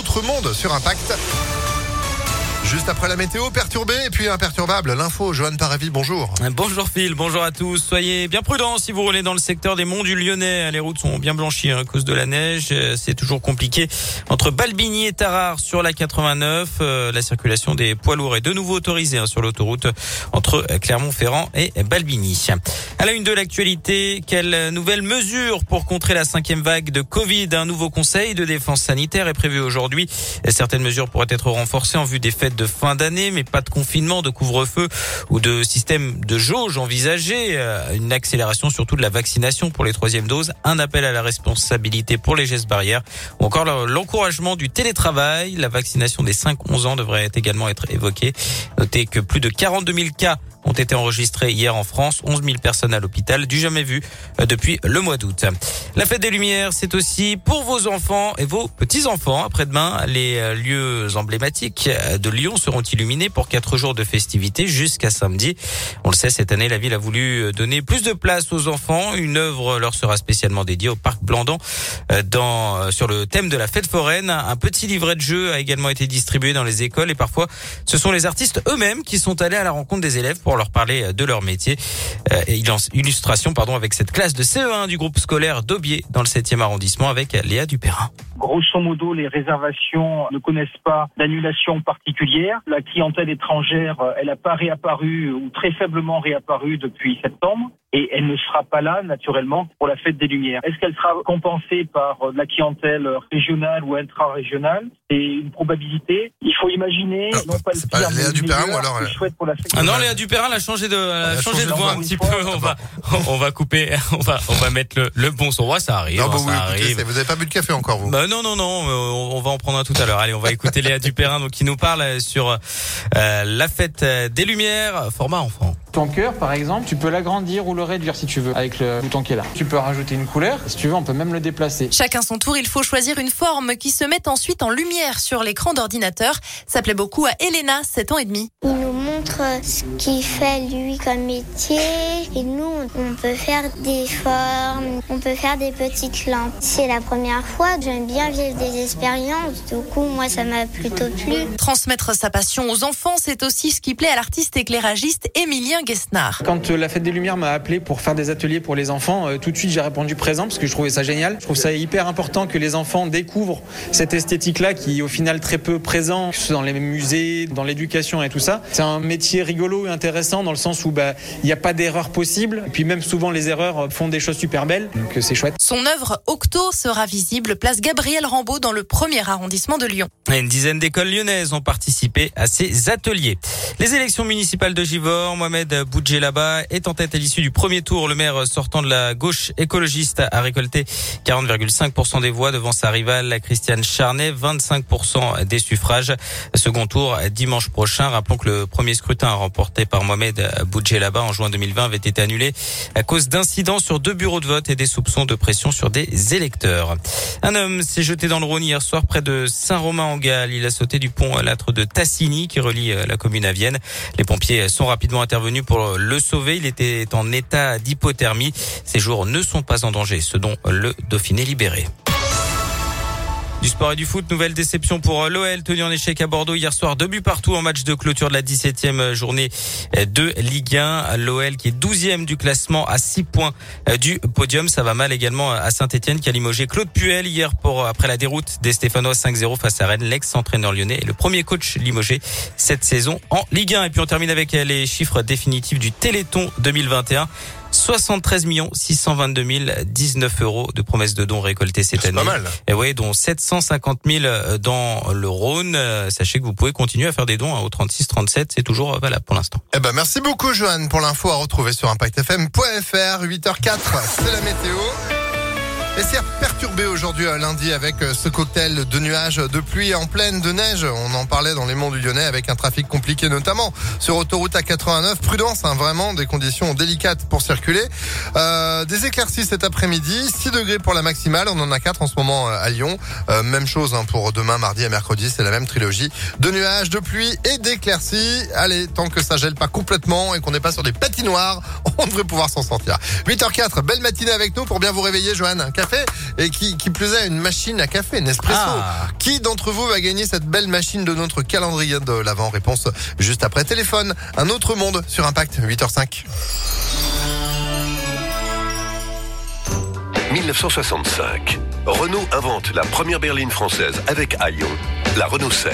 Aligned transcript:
autre 0.00 0.22
monde 0.22 0.54
sur 0.54 0.72
Impact. 0.72 1.59
Juste 2.70 2.88
après 2.88 3.08
la 3.08 3.16
météo, 3.16 3.50
perturbée 3.50 3.98
et 4.06 4.10
puis 4.10 4.28
imperturbable. 4.28 4.92
L'info, 4.92 5.32
Johan 5.32 5.56
Paravi, 5.56 5.90
bonjour. 5.90 6.32
Bonjour 6.52 6.88
Phil, 6.88 7.16
bonjour 7.16 7.42
à 7.42 7.50
tous. 7.50 7.78
Soyez 7.78 8.28
bien 8.28 8.42
prudents 8.42 8.78
si 8.78 8.92
vous 8.92 9.02
roulez 9.02 9.22
dans 9.22 9.32
le 9.32 9.40
secteur 9.40 9.74
des 9.74 9.84
monts 9.84 10.04
du 10.04 10.14
Lyonnais. 10.14 10.70
Les 10.70 10.78
routes 10.78 11.00
sont 11.00 11.18
bien 11.18 11.34
blanchies 11.34 11.72
hein, 11.72 11.78
à 11.78 11.84
cause 11.84 12.04
de 12.04 12.14
la 12.14 12.26
neige. 12.26 12.72
C'est 12.94 13.14
toujours 13.14 13.42
compliqué. 13.42 13.88
Entre 14.28 14.52
Balbigny 14.52 15.06
et 15.06 15.12
Tarare 15.12 15.58
sur 15.58 15.82
la 15.82 15.92
89, 15.92 16.68
euh, 16.80 17.10
la 17.10 17.22
circulation 17.22 17.74
des 17.74 17.96
poids 17.96 18.14
lourds 18.14 18.36
est 18.36 18.40
de 18.40 18.52
nouveau 18.52 18.74
autorisée 18.74 19.18
hein, 19.18 19.26
sur 19.26 19.42
l'autoroute 19.42 19.88
entre 20.30 20.64
Clermont-Ferrand 20.80 21.50
et 21.56 21.72
Balbigny. 21.82 22.46
À 23.00 23.04
la 23.04 23.12
une 23.12 23.24
de 23.24 23.32
l'actualité, 23.32 24.22
quelles 24.24 24.68
nouvelles 24.68 25.02
mesures 25.02 25.64
pour 25.64 25.86
contrer 25.86 26.14
la 26.14 26.24
cinquième 26.24 26.62
vague 26.62 26.90
de 26.92 27.02
Covid? 27.02 27.48
Un 27.52 27.64
nouveau 27.64 27.90
conseil 27.90 28.36
de 28.36 28.44
défense 28.44 28.82
sanitaire 28.82 29.26
est 29.26 29.34
prévu 29.34 29.58
aujourd'hui. 29.58 30.08
Certaines 30.48 30.82
mesures 30.82 31.08
pourraient 31.08 31.26
être 31.30 31.50
renforcées 31.50 31.98
en 31.98 32.04
vue 32.04 32.20
des 32.20 32.30
fêtes 32.30 32.54
de 32.59 32.59
fin 32.66 32.94
d'année, 32.94 33.30
mais 33.30 33.44
pas 33.44 33.60
de 33.60 33.70
confinement, 33.70 34.22
de 34.22 34.30
couvre-feu 34.30 34.88
ou 35.30 35.40
de 35.40 35.62
système 35.62 36.24
de 36.24 36.38
jauge 36.38 36.78
envisagé. 36.78 37.56
Euh, 37.56 37.94
une 37.94 38.12
accélération 38.12 38.70
surtout 38.70 38.96
de 38.96 39.02
la 39.02 39.10
vaccination 39.10 39.70
pour 39.70 39.84
les 39.84 39.92
troisièmes 39.92 40.26
doses, 40.26 40.52
un 40.64 40.78
appel 40.78 41.04
à 41.04 41.12
la 41.12 41.22
responsabilité 41.22 42.18
pour 42.18 42.36
les 42.36 42.46
gestes 42.46 42.68
barrières 42.68 43.02
ou 43.40 43.44
encore 43.44 43.64
l'encouragement 43.64 44.56
du 44.56 44.68
télétravail. 44.68 45.56
La 45.56 45.68
vaccination 45.68 46.22
des 46.22 46.34
5-11 46.34 46.86
ans 46.86 46.96
devrait 46.96 47.30
également 47.34 47.68
être 47.68 47.90
évoquée. 47.90 48.32
Notez 48.78 49.06
que 49.06 49.20
plus 49.20 49.40
de 49.40 49.48
42 49.48 49.92
000 49.92 50.08
cas 50.16 50.38
ont 50.70 50.72
été 50.72 50.94
enregistrés 50.94 51.50
hier 51.50 51.74
en 51.74 51.82
France. 51.82 52.20
11 52.24 52.42
000 52.44 52.58
personnes 52.62 52.94
à 52.94 53.00
l'hôpital, 53.00 53.46
du 53.46 53.58
jamais 53.58 53.82
vu 53.82 54.02
euh, 54.40 54.46
depuis 54.46 54.78
le 54.84 55.00
mois 55.00 55.16
d'août. 55.16 55.44
La 55.96 56.06
fête 56.06 56.22
des 56.22 56.30
Lumières, 56.30 56.72
c'est 56.72 56.94
aussi 56.94 57.36
pour 57.36 57.64
vos 57.64 57.88
enfants 57.88 58.34
et 58.38 58.44
vos 58.44 58.68
petits-enfants. 58.68 59.44
Après-demain, 59.44 60.04
les 60.06 60.36
euh, 60.36 60.54
lieux 60.54 61.16
emblématiques 61.16 61.88
euh, 61.88 62.18
de 62.18 62.30
Lyon 62.30 62.56
seront 62.56 62.82
illuminés 62.82 63.30
pour 63.30 63.48
quatre 63.48 63.76
jours 63.76 63.94
de 63.94 64.04
festivités 64.04 64.68
jusqu'à 64.68 65.10
samedi. 65.10 65.56
On 66.04 66.10
le 66.10 66.14
sait, 66.14 66.30
cette 66.30 66.52
année, 66.52 66.68
la 66.68 66.78
ville 66.78 66.94
a 66.94 66.98
voulu 66.98 67.52
donner 67.52 67.82
plus 67.82 68.02
de 68.02 68.12
place 68.12 68.52
aux 68.52 68.68
enfants. 68.68 69.14
Une 69.14 69.36
œuvre 69.36 69.80
leur 69.80 69.94
sera 69.94 70.16
spécialement 70.16 70.64
dédiée 70.64 70.88
au 70.88 70.96
parc 70.96 71.20
Blandan 71.22 71.58
dans, 72.26 72.92
sur 72.92 73.08
le 73.08 73.26
thème 73.26 73.48
de 73.48 73.56
la 73.56 73.66
fête 73.66 73.88
foraine. 73.88 74.30
Un 74.30 74.56
petit 74.56 74.86
livret 74.86 75.16
de 75.16 75.20
jeu 75.20 75.52
a 75.52 75.58
également 75.58 75.88
été 75.88 76.06
distribué 76.06 76.52
dans 76.52 76.64
les 76.64 76.84
écoles 76.84 77.10
et 77.10 77.14
parfois 77.14 77.48
ce 77.86 77.98
sont 77.98 78.12
les 78.12 78.26
artistes 78.26 78.62
eux-mêmes 78.68 79.02
qui 79.02 79.18
sont 79.18 79.42
allés 79.42 79.56
à 79.56 79.64
la 79.64 79.72
rencontre 79.72 80.02
des 80.02 80.18
élèves 80.18 80.38
pour 80.40 80.56
leur 80.56 80.59
parler 80.68 81.14
de 81.14 81.24
leur 81.24 81.42
métier. 81.42 81.76
Euh, 82.32 82.42
et 82.46 82.60
illustration 82.92 83.54
pardon 83.54 83.74
avec 83.74 83.94
cette 83.94 84.12
classe 84.12 84.34
de 84.34 84.42
CE1 84.42 84.88
du 84.88 84.98
groupe 84.98 85.18
scolaire 85.18 85.62
d'Aubier 85.62 86.04
dans 86.10 86.20
le 86.20 86.26
7e 86.26 86.60
arrondissement 86.60 87.08
avec 87.08 87.32
Léa 87.32 87.64
Dupérin. 87.64 88.10
Grosso 88.36 88.80
modo, 88.80 89.12
les 89.12 89.28
réservations 89.28 90.26
ne 90.30 90.38
connaissent 90.38 90.68
pas 90.82 91.08
d'annulation 91.18 91.82
particulière. 91.82 92.60
La 92.66 92.80
clientèle 92.80 93.28
étrangère, 93.28 94.00
euh, 94.00 94.12
elle 94.18 94.26
n'a 94.26 94.36
pas 94.36 94.54
réapparu 94.54 95.30
ou 95.30 95.50
très 95.50 95.72
faiblement 95.72 96.20
réapparu 96.20 96.78
depuis 96.78 97.18
septembre 97.22 97.70
et 97.92 98.08
elle 98.12 98.26
ne 98.26 98.36
sera 98.36 98.62
pas 98.62 98.80
là 98.80 99.02
naturellement 99.02 99.68
pour 99.78 99.88
la 99.88 99.96
fête 99.96 100.16
des 100.16 100.28
Lumières. 100.28 100.60
Est-ce 100.64 100.78
qu'elle 100.78 100.94
sera 100.94 101.14
compensée 101.24 101.84
par 101.92 102.16
euh, 102.22 102.32
la 102.34 102.46
clientèle 102.46 103.08
régionale 103.32 103.84
ou 103.84 103.96
intra-régionale? 103.96 104.86
C'est 105.10 105.16
une 105.16 105.50
probabilité. 105.50 106.32
Il 106.40 106.54
faut 106.60 106.68
imaginer, 106.68 107.30
non 107.48 107.58
pas 107.64 107.72
le 107.74 107.88
pire, 107.88 108.10
Léa 108.10 108.30
Dupérin 108.32 108.72
ou 108.72 108.76
alors 108.76 109.02
chouette 109.08 109.34
pour 109.36 109.46
la 109.46 109.56
fête. 109.56 109.72
Ah 109.76 109.82
non, 109.82 109.98
Léa 109.98 110.14
Dupérin 110.14 110.48
a 110.50 110.58
changé 110.58 110.88
de, 110.88 110.96
a 110.96 111.40
changé 111.40 111.66
de 111.66 111.72
voix 111.72 111.92
un 111.92 112.00
petit 112.00 112.16
peu. 112.16 112.26
On 112.46 112.58
va, 112.58 112.76
on 113.28 113.38
va 113.38 113.50
couper, 113.50 113.96
on 114.12 114.18
va, 114.18 114.40
on 114.48 114.54
va 114.54 114.70
mettre 114.70 114.98
le, 114.98 115.10
le 115.14 115.30
bon 115.30 115.50
son. 115.50 115.68
Ouais, 115.70 115.80
ça 115.80 115.98
arrive. 115.98 116.20
Non, 116.20 116.28
bah, 116.28 116.38
ça 116.38 116.44
oui, 116.44 116.52
arrive. 116.52 116.86
Écoutez, 116.86 117.02
vous 117.04 117.12
n'avez 117.12 117.24
pas 117.24 117.36
bu 117.36 117.46
de 117.46 117.52
café 117.52 117.72
encore, 117.72 117.98
vous 117.98 118.10
bah, 118.10 118.26
Non, 118.26 118.42
non, 118.42 118.56
non. 118.56 118.88
Euh, 118.88 119.34
on 119.36 119.40
va 119.40 119.50
en 119.50 119.58
prendre 119.58 119.78
un 119.78 119.84
tout 119.84 119.94
à 120.00 120.06
l'heure. 120.06 120.18
Allez, 120.18 120.34
on 120.34 120.40
va 120.40 120.52
écouter 120.52 120.82
Léa 120.82 120.98
Dupérin, 120.98 121.40
donc 121.40 121.50
qui 121.50 121.64
nous 121.64 121.76
parle 121.76 122.20
sur 122.20 122.58
euh, 123.16 123.44
la 123.44 123.68
fête 123.68 124.04
des 124.04 124.44
Lumières, 124.44 125.08
format 125.16 125.38
enfant. 125.38 125.76
Ton 125.92 126.06
cœur, 126.06 126.34
par 126.34 126.52
exemple, 126.52 126.86
tu 126.86 126.94
peux 126.94 127.08
l'agrandir 127.08 127.66
ou 127.66 127.74
le 127.74 127.82
réduire 127.82 128.14
si 128.14 128.26
tu 128.26 128.40
veux, 128.40 128.56
avec 128.56 128.78
le 128.78 129.00
bouton 129.00 129.22
qui 129.22 129.32
est 129.32 129.36
là. 129.36 129.42
Tu 129.54 129.64
peux 129.64 129.76
rajouter 129.76 130.14
une 130.14 130.26
couleur, 130.26 130.60
si 130.68 130.76
tu 130.76 130.86
veux, 130.86 130.94
on 130.94 131.02
peut 131.02 131.12
même 131.12 131.32
le 131.32 131.40
déplacer. 131.40 131.88
Chacun 131.90 132.22
son 132.22 132.38
tour, 132.38 132.56
il 132.56 132.68
faut 132.68 132.84
choisir 132.84 133.18
une 133.18 133.30
forme 133.30 133.76
qui 133.76 133.90
se 133.90 134.04
met 134.04 134.28
ensuite 134.28 134.62
en 134.62 134.70
lumière 134.70 135.18
sur 135.18 135.42
l'écran 135.42 135.72
d'ordinateur. 135.74 136.34
Ça 136.66 136.80
plaît 136.82 136.94
beaucoup 136.94 137.26
à 137.26 137.32
Elena, 137.40 137.80
7 137.82 138.12
ans 138.12 138.18
et 138.18 138.24
demi. 138.24 138.50
Il 138.62 138.70
nous 138.70 138.92
montre 138.92 139.40
ce 139.62 139.82
qu'il 139.98 140.22
fait 140.22 140.60
lui 140.60 140.96
comme 140.98 141.24
métier 141.24 141.80
et 142.36 142.42
nous, 142.42 142.72
on 142.96 143.14
peut 143.14 143.34
faire 143.34 143.64
des 143.78 144.06
formes, 144.06 145.00
on 145.08 145.18
peut 145.18 145.34
faire 145.34 145.58
des 145.58 145.72
petites 145.72 146.26
lampes. 146.26 146.52
C'est 146.60 146.86
la 146.86 147.00
première 147.00 147.44
fois, 147.44 147.70
j'aime 147.80 148.06
bien 148.06 148.30
vivre 148.30 148.56
des 148.58 148.82
expériences, 148.82 149.64
du 149.68 149.76
coup, 149.90 150.04
moi, 150.04 150.28
ça 150.28 150.44
m'a 150.44 150.66
plutôt 150.66 151.08
plu. 151.24 151.34
Transmettre 151.58 152.14
sa 152.14 152.30
passion 152.30 152.70
aux 152.70 152.84
enfants, 152.84 153.16
c'est 153.20 153.42
aussi 153.42 153.72
ce 153.72 153.80
qui 153.80 153.96
plaît 153.96 154.08
à 154.08 154.14
l'artiste 154.14 154.56
éclairagiste 154.56 155.28
Quand 156.44 156.70
euh, 156.70 156.76
la 156.76 156.88
Fête 156.88 157.02
des 157.02 157.10
Lumières 157.10 157.38
m'a 157.38 157.52
appelé 157.52 157.80
pour 157.80 158.02
faire 158.02 158.14
des 158.14 158.28
ateliers 158.28 158.60
pour 158.60 158.74
les 158.74 158.90
enfants, 158.90 159.28
euh, 159.28 159.38
tout 159.38 159.50
de 159.50 159.56
suite 159.56 159.70
j'ai 159.70 159.80
répondu 159.80 160.14
présent 160.14 160.42
parce 160.44 160.58
que 160.58 160.66
je 160.66 160.72
trouvais 160.72 160.90
ça 160.90 161.02
génial. 161.02 161.36
Je 161.40 161.44
trouve 161.44 161.56
ça 161.56 161.72
hyper 161.72 162.06
important 162.06 162.46
que 162.46 162.58
les 162.58 162.74
enfants 162.74 163.06
découvrent 163.06 163.62
cette 163.90 164.12
esthétique-là 164.12 164.74
qui 164.74 164.98
est 164.98 165.02
au 165.02 165.08
final 165.08 165.40
très 165.40 165.56
peu 165.56 165.78
présent, 165.78 166.32
dans 166.50 166.60
les 166.60 166.74
musées, 166.74 167.46
dans 167.46 167.64
l'éducation 167.64 168.22
et 168.22 168.28
tout 168.28 168.38
ça. 168.38 168.62
C'est 168.72 168.82
un 168.82 169.00
métier 169.00 169.42
rigolo 169.42 169.86
et 169.86 169.88
intéressant 169.88 170.44
dans 170.44 170.50
le 170.50 170.58
sens 170.58 170.84
où 170.84 170.90
bah, 170.90 171.14
il 171.42 171.46
n'y 171.46 171.52
a 171.52 171.56
pas 171.56 171.72
d'erreur 171.72 172.10
possible. 172.10 172.62
Et 172.66 172.70
puis 172.70 172.84
même 172.84 173.02
souvent 173.02 173.30
les 173.30 173.48
erreurs 173.48 173.90
font 173.90 174.08
des 174.08 174.20
choses 174.20 174.36
super 174.36 174.66
belles, 174.66 174.90
donc 174.94 175.16
euh, 175.16 175.20
c'est 175.22 175.34
chouette. 175.34 175.54
Son 175.58 175.86
œuvre 175.86 176.22
Octo 176.26 176.72
sera 176.72 177.06
visible 177.06 177.56
place 177.56 177.80
Gabriel 177.80 178.26
Rambaud 178.26 178.58
dans 178.58 178.72
le 178.72 178.84
premier 178.84 179.26
arrondissement 179.26 179.78
de 179.78 179.86
Lyon. 179.86 180.08
Une 180.30 180.48
dizaine 180.48 180.78
d'écoles 180.78 181.10
lyonnaises 181.10 181.54
ont 181.54 181.62
participé 181.62 182.32
à 182.36 182.46
ces 182.46 182.90
ateliers. 182.90 183.38
Les 183.78 183.94
élections 183.94 184.24
municipales 184.24 184.74
de 184.74 184.84
Givor, 184.84 185.36
Mohamed 185.36 185.69
là-bas 186.20 186.62
est 186.70 186.88
en 186.88 186.94
tête 186.94 187.14
à 187.14 187.18
l'issue 187.18 187.42
du 187.42 187.50
premier 187.50 187.82
tour. 187.82 188.08
Le 188.08 188.14
maire 188.14 188.46
sortant 188.46 188.82
de 188.82 188.88
la 188.88 189.14
gauche 189.14 189.52
écologiste 189.56 190.22
a 190.30 190.40
récolté 190.40 190.84
40,5% 191.24 192.20
des 192.20 192.30
voix 192.30 192.52
devant 192.52 192.72
sa 192.72 192.90
rivale 192.90 193.40
Christiane 193.42 193.84
Charnet, 193.84 194.32
25% 194.32 195.44
des 195.44 195.58
suffrages. 195.58 196.12
Second 196.54 196.86
tour 196.86 197.18
dimanche 197.30 197.68
prochain. 197.68 198.08
Rappelons 198.08 198.36
que 198.36 198.48
le 198.48 198.66
premier 198.66 198.94
scrutin 198.94 199.30
remporté 199.30 199.86
par 199.86 200.04
Mohamed 200.04 200.50
là-bas 200.98 201.22
en 201.22 201.32
juin 201.32 201.50
2020 201.50 201.84
avait 201.84 201.96
été 201.96 202.20
annulé 202.22 202.52
à 202.94 203.02
cause 203.02 203.28
d'incidents 203.28 203.78
sur 203.78 204.00
deux 204.00 204.14
bureaux 204.14 204.40
de 204.40 204.46
vote 204.46 204.70
et 204.70 204.76
des 204.76 204.86
soupçons 204.86 205.24
de 205.24 205.34
pression 205.34 205.70
sur 205.70 205.90
des 205.90 206.34
électeurs. 206.34 206.96
Un 207.42 207.54
homme 207.54 207.82
s'est 207.82 208.02
jeté 208.02 208.28
dans 208.28 208.40
le 208.40 208.46
Rhône 208.46 208.62
hier 208.62 208.82
soir 208.82 209.06
près 209.06 209.22
de 209.22 209.46
Saint-Romain-en-Galles. 209.46 210.52
Il 210.52 210.66
a 210.66 210.70
sauté 210.70 210.98
du 210.98 211.10
pont 211.10 211.36
à 211.36 211.42
l'âtre 211.42 211.72
de 211.72 211.84
Tassini 211.84 212.48
qui 212.48 212.60
relie 212.60 212.92
la 213.06 213.16
commune 213.16 213.44
à 213.44 213.52
Vienne. 213.52 213.78
Les 214.18 214.24
pompiers 214.24 214.68
sont 214.68 214.86
rapidement 214.86 215.22
intervenus 215.22 215.59
pour 215.62 215.96
le 215.96 216.20
sauver. 216.20 216.56
Il 216.56 216.66
était 216.66 217.06
en 217.12 217.32
état 217.32 217.78
d'hypothermie. 217.78 218.52
Ses 218.84 218.98
jours 218.98 219.26
ne 219.26 219.42
sont 219.42 219.62
pas 219.62 219.84
en 219.84 219.90
danger, 219.90 220.20
ce 220.20 220.36
dont 220.36 220.56
le 220.64 220.94
Dauphiné 221.08 221.44
libéré. 221.44 221.86
Du 223.62 223.68
sport 223.68 223.92
et 223.92 223.96
du 223.96 224.06
foot, 224.06 224.24
nouvelle 224.30 224.54
déception 224.54 225.00
pour 225.00 225.28
l'OL 225.28 225.62
tenu 225.62 225.82
en 225.82 225.90
échec 225.90 226.18
à 226.22 226.26
Bordeaux 226.26 226.54
hier 226.54 226.72
soir. 226.72 226.96
Deux 226.96 227.08
buts 227.08 227.20
partout 227.20 227.54
en 227.54 227.60
match 227.60 227.84
de 227.84 227.92
clôture 227.92 228.28
de 228.28 228.32
la 228.32 228.40
17e 228.40 229.12
journée 229.12 229.50
de 229.94 230.32
Ligue 230.38 230.78
1. 230.78 231.18
L'OL 231.18 231.56
qui 231.58 231.68
est 231.68 231.78
12e 231.78 232.24
du 232.24 232.38
classement 232.38 232.86
à 232.86 232.96
6 232.96 233.24
points 233.24 233.52
du 234.00 234.18
podium. 234.18 234.70
Ça 234.70 234.82
va 234.82 234.94
mal 234.94 235.12
également 235.12 235.52
à 235.52 235.70
Saint-Etienne 235.70 236.20
qui 236.20 236.30
a 236.30 236.32
limogé 236.32 236.66
Claude 236.66 236.88
Puel 236.88 237.26
hier 237.26 237.54
pour 237.54 237.84
après 237.84 238.08
la 238.08 238.16
déroute 238.16 238.60
des 238.62 238.72
Stéphanois 238.72 239.12
5-0 239.12 239.58
face 239.58 239.78
à 239.82 239.86
Rennes. 239.86 240.04
L'ex-entraîneur 240.04 240.72
lyonnais 240.72 240.98
et 241.02 241.04
le 241.04 241.12
premier 241.12 241.42
coach 241.42 241.76
limogé 241.76 242.20
cette 242.56 242.84
saison 242.84 243.20
en 243.28 243.44
Ligue 243.52 243.74
1. 243.74 243.84
Et 243.84 243.90
puis 243.90 244.00
on 244.00 244.06
termine 244.06 244.30
avec 244.30 244.52
les 244.52 244.86
chiffres 244.86 245.20
définitifs 245.20 245.78
du 245.78 245.92
Téléthon 245.92 246.50
2021. 246.60 247.28
73 247.70 248.46
622 248.72 249.84
019 249.84 250.42
euros 250.42 250.68
de 250.74 250.82
promesses 250.82 251.14
de 251.14 251.24
dons 251.24 251.40
récoltés 251.40 251.82
cette 251.82 252.04
année. 252.04 252.16
Pas 252.16 252.24
mal. 252.24 252.44
Et 252.66 252.72
oui, 252.72 252.94
dont 252.94 253.12
750 253.12 254.00
000 254.04 254.24
dans 254.58 255.12
le 255.12 255.28
Rhône. 255.28 255.78
Sachez 256.10 256.40
que 256.40 256.44
vous 256.44 256.54
pouvez 256.54 256.72
continuer 256.72 257.06
à 257.06 257.12
faire 257.12 257.26
des 257.26 257.36
dons 257.36 257.54
hein, 257.54 257.60
au 257.60 257.68
36 257.68 258.08
37. 258.08 258.52
C'est 258.54 258.62
toujours 258.62 258.98
valable 258.98 259.24
pour 259.24 259.36
l'instant. 259.36 259.60
Eh 259.74 259.80
ben, 259.80 259.92
merci 259.92 260.20
beaucoup, 260.20 260.52
Johan, 260.52 260.88
pour 260.88 261.00
l'info 261.00 261.30
à 261.30 261.36
retrouver 261.36 261.72
sur 261.72 261.90
impactfm.fr. 261.90 263.24
8h04, 263.24 263.78
c'est 264.16 264.32
la 264.32 264.40
météo. 264.40 265.19
Et 265.98 266.02
c'est 266.02 266.22
perturbé 266.38 266.86
aujourd'hui 266.86 267.24
lundi 267.24 267.72
avec 267.72 268.00
euh, 268.00 268.14
ce 268.14 268.28
cocktail 268.28 268.86
de 268.88 268.98
nuages, 268.98 269.36
de 269.36 269.60
pluie 269.60 269.94
en 269.94 270.06
pleine 270.06 270.40
de 270.40 270.52
neige. 270.52 270.84
On 270.84 271.14
en 271.14 271.26
parlait 271.26 271.54
dans 271.54 271.66
les 271.66 271.74
monts 271.74 271.90
du 271.90 272.00
Lyonnais 272.00 272.24
avec 272.24 272.48
un 272.48 272.54
trafic 272.54 272.88
compliqué 272.88 273.28
notamment 273.28 273.72
sur 273.98 274.16
autoroute 274.16 274.54
A89. 274.54 275.16
Prudence, 275.16 275.64
hein, 275.64 275.74
vraiment 275.74 276.14
des 276.14 276.26
conditions 276.26 276.74
délicates 276.74 277.28
pour 277.28 277.42
circuler. 277.42 277.82
Euh, 278.36 278.84
des 278.84 279.06
éclaircies 279.06 279.44
cet 279.44 279.64
après-midi, 279.64 280.30
6 280.30 280.52
degrés 280.52 280.78
pour 280.78 280.94
la 280.94 281.02
maximale. 281.02 281.48
On 281.48 281.58
en 281.60 281.72
a 281.72 281.80
4 281.80 282.02
en 282.02 282.06
ce 282.06 282.14
moment 282.16 282.48
euh, 282.48 282.58
à 282.60 282.70
Lyon. 282.70 282.96
Euh, 283.28 283.42
même 283.42 283.66
chose 283.66 283.94
hein, 283.94 284.04
pour 284.06 284.32
demain, 284.32 284.58
mardi 284.58 284.84
et 284.84 284.88
mercredi. 284.88 285.28
C'est 285.28 285.42
la 285.42 285.50
même 285.50 285.66
trilogie 285.66 286.10
de 286.38 286.50
nuages, 286.50 286.90
de 286.90 287.00
pluie 287.00 287.36
et 287.44 287.58
d'éclaircies. 287.58 288.42
Allez, 288.54 288.86
tant 288.86 289.08
que 289.08 289.22
ça 289.22 289.36
gèle 289.36 289.54
pas 289.54 289.68
complètement 289.68 290.34
et 290.34 290.40
qu'on 290.40 290.52
n'est 290.52 290.60
pas 290.60 290.72
sur 290.72 290.82
des 290.82 290.92
patinoires, 290.92 291.60
on 291.98 292.06
devrait 292.06 292.24
pouvoir 292.24 292.48
s'en 292.48 292.62
sortir. 292.62 292.98
8h04, 293.26 293.82
belle 293.82 294.00
matinée 294.00 294.32
avec 294.32 294.56
nous 294.56 294.64
pour 294.64 294.80
bien 294.80 294.92
vous 294.92 295.02
réveiller, 295.02 295.34
Joanne. 295.34 295.70
Café 295.80 296.04
et 296.36 296.50
qui, 296.50 296.76
qui 296.76 296.90
plus 296.90 297.12
est 297.14 297.26
une 297.26 297.38
machine 297.38 297.80
à 297.80 297.86
café, 297.86 298.20
Nespresso. 298.20 298.58
Ah. 298.58 299.08
Qui 299.18 299.40
d'entre 299.40 299.72
vous 299.72 299.86
va 299.86 300.00
gagner 300.00 300.26
cette 300.26 300.44
belle 300.44 300.68
machine 300.68 301.04
de 301.04 301.14
notre 301.14 301.42
calendrier 301.42 302.00
de 302.00 302.12
l'avant 302.12 302.50
Réponse 302.50 302.88
juste 303.18 303.44
après 303.44 303.64
téléphone? 303.64 304.14
Un 304.36 304.48
autre 304.50 304.74
monde 304.74 305.02
sur 305.06 305.26
Impact, 305.26 305.60
8h05. 305.60 306.24
1965. 310.32 311.58
Renault 311.86 312.26
invente 312.32 312.74
la 312.74 312.82
première 312.82 313.20
berline 313.20 313.50
française 313.50 314.00
avec 314.06 314.36
Aion, 314.46 314.68
la 315.16 315.26
Renault 315.26 315.50
16. 315.50 315.72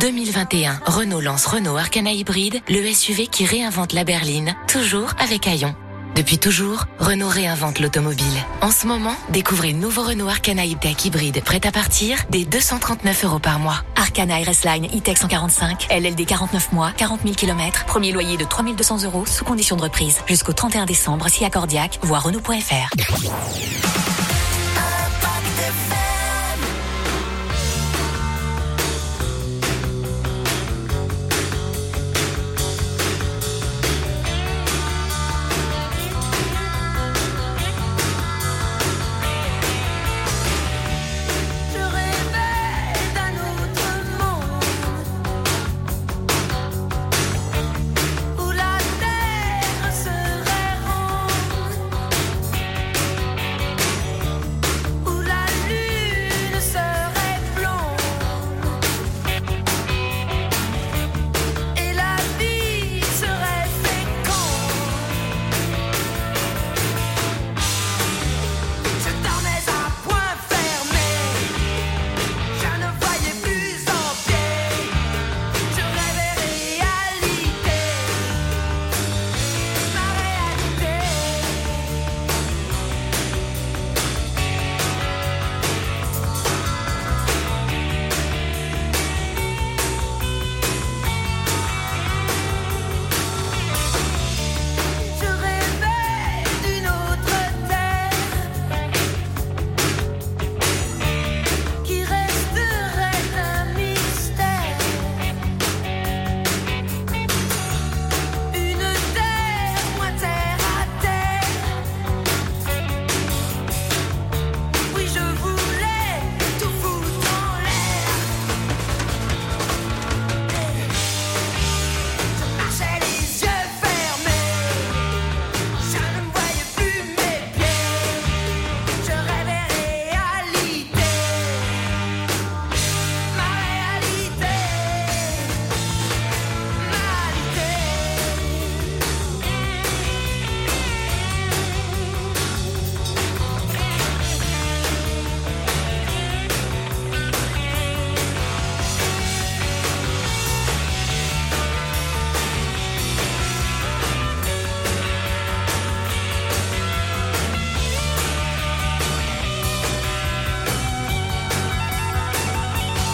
2021, 0.00 0.80
Renault 0.84 1.20
lance 1.20 1.46
Renault 1.46 1.76
Arcana 1.76 2.10
Hybride, 2.10 2.60
le 2.68 2.92
SUV 2.92 3.28
qui 3.28 3.46
réinvente 3.46 3.92
la 3.92 4.04
berline, 4.04 4.56
toujours 4.66 5.14
avec 5.20 5.46
Aion. 5.46 5.74
Depuis 6.16 6.38
toujours, 6.38 6.86
Renault 6.98 7.28
réinvente 7.28 7.78
l'automobile. 7.78 8.24
En 8.62 8.70
ce 8.70 8.86
moment, 8.86 9.14
découvrez 9.28 9.72
le 9.72 9.78
nouveau 9.78 10.02
Renault 10.02 10.28
Arcana 10.28 10.64
E-Tech 10.64 11.04
hybride 11.04 11.44
prêt 11.44 11.60
à 11.66 11.70
partir 11.70 12.16
des 12.30 12.46
239 12.46 13.24
euros 13.26 13.38
par 13.38 13.58
mois. 13.58 13.82
Arcana 13.96 14.36
RS 14.36 14.64
Line 14.64 14.86
E-Tech 14.86 15.18
145, 15.18 15.88
LLD 15.90 16.24
49 16.24 16.72
mois, 16.72 16.92
40 16.96 17.20
000 17.22 17.34
km, 17.34 17.84
premier 17.84 18.12
loyer 18.12 18.38
de 18.38 18.44
3200 18.44 19.04
euros 19.04 19.26
sous 19.26 19.44
condition 19.44 19.76
de 19.76 19.82
reprise. 19.82 20.20
Jusqu'au 20.26 20.54
31 20.54 20.86
décembre 20.86 21.28
si 21.28 21.44
accordiaque, 21.44 21.98
voire 22.02 22.22
Renault.fr. 22.22 22.88